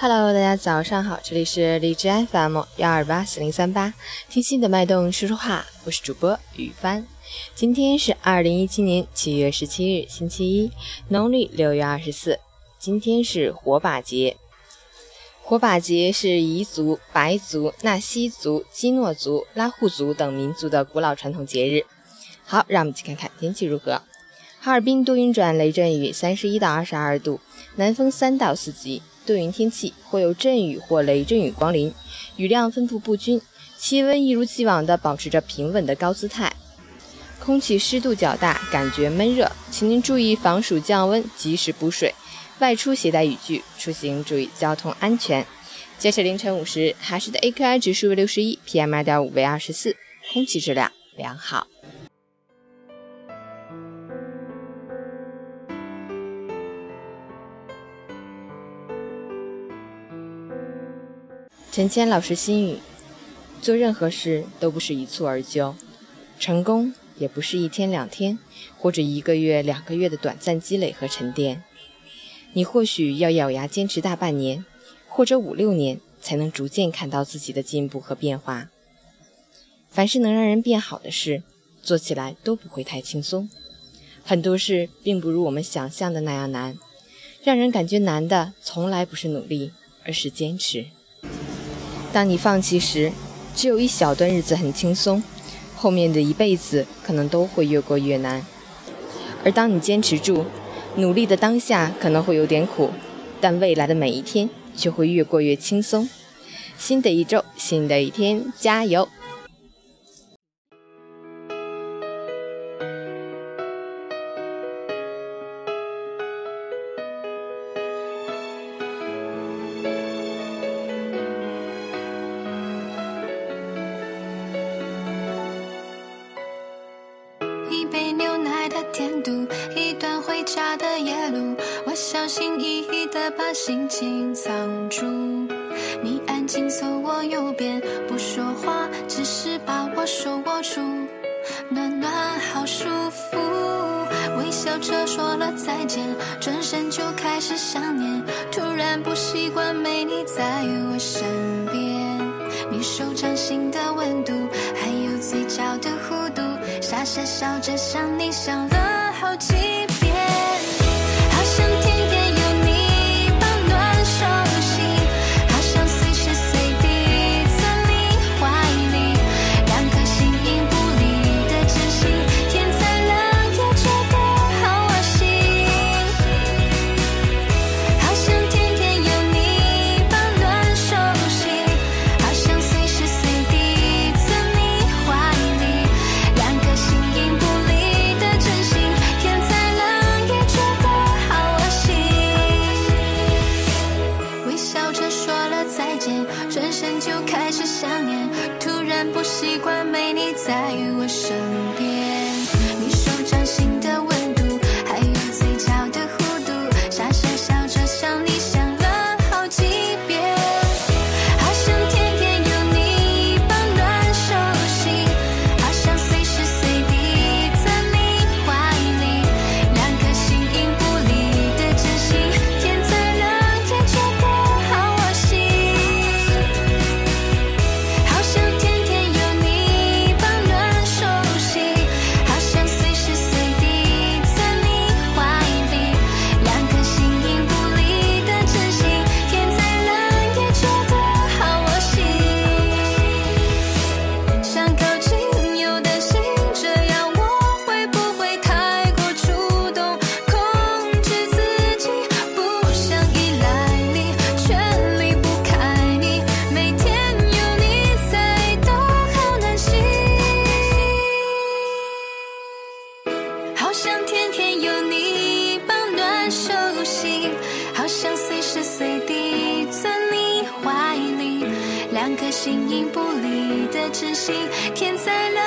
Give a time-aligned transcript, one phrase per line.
[0.00, 3.92] Hello，大家早上好，这里是荔枝 FM 幺二八四零三八，
[4.30, 7.04] 听心的脉动说说话，我是主播雨帆。
[7.56, 10.70] 今天是二零一七年七月十七日，星期一，
[11.08, 12.38] 农历六月二十四。
[12.78, 14.36] 今天是火把节。
[15.42, 21.84] 火把节是彝族、白族、纳西族、基诺族、拉祜族等民族的古老传统节日。
[22.44, 24.00] 好，让我们去看看天气如何。
[24.60, 27.40] 哈尔滨多云转雷阵雨，三十一到二十二度，
[27.74, 31.92] 南风三到四级，多云天气，会有阵雨或雷阵雨光临，
[32.36, 33.38] 雨量分布不均，
[33.76, 36.50] 气温一如既往的保持着平稳的高姿态，
[37.38, 42.14] 空气湿度较大，感觉闷热，请您注意防暑降温，及时补水，
[42.60, 45.46] 外出携带雨具，出行注意交通安全。
[45.98, 49.94] 截止凌晨五时，海市的 AQI 指数为六十一，PM 二点五为二十四，
[50.32, 51.66] 空气质量良好。
[61.70, 62.78] 陈谦老师心语：
[63.60, 65.76] 做任何事都不是一蹴而就，
[66.40, 68.38] 成功也不是一天两天
[68.78, 71.62] 或者一个月两个月的短暂积累和沉淀。
[72.54, 74.64] 你或许要咬牙坚持大半年，
[75.06, 78.70] 或者五六年，才能逐渐看到自己的进步和变化。
[79.90, 81.42] 凡是能让人变好的事，
[81.82, 83.48] 做起来都不会太轻松。
[84.24, 86.76] 很多事并不如我们想象的那样难，
[87.44, 89.70] 让人感觉难的从来不是努力，
[90.04, 90.86] 而是坚持。
[92.12, 93.12] 当你放弃时，
[93.54, 95.22] 只有一小段日子很轻松，
[95.76, 98.44] 后面的一辈子可能都会越过越难。
[99.44, 100.44] 而当你坚持住，
[100.96, 102.90] 努力的当下可能会有点苦，
[103.40, 106.08] 但未来的每一天却会越过越轻松。
[106.76, 109.08] 新的一周，新的一天，加油！
[132.10, 134.50] 小心翼翼的把心情藏
[134.88, 135.04] 住，
[136.02, 140.80] 你安静坐我右边，不说话，只是把我手握住，
[141.68, 142.10] 暖暖
[142.40, 143.36] 好舒服。
[144.38, 146.02] 微笑着说了再见，
[146.40, 151.28] 转身就开始想念，突然不习惯没你在我身
[151.66, 152.18] 边，
[152.70, 154.32] 你手掌心的温度，
[154.74, 156.40] 还有嘴角的弧度，
[156.80, 159.52] 傻傻笑着想你想了好几
[160.00, 160.16] 遍，
[197.80, 198.28] 想念。
[198.58, 200.72] 突然不习惯没你在
[272.48, 274.34] 形影不离的真心，
[274.74, 275.37] 天在。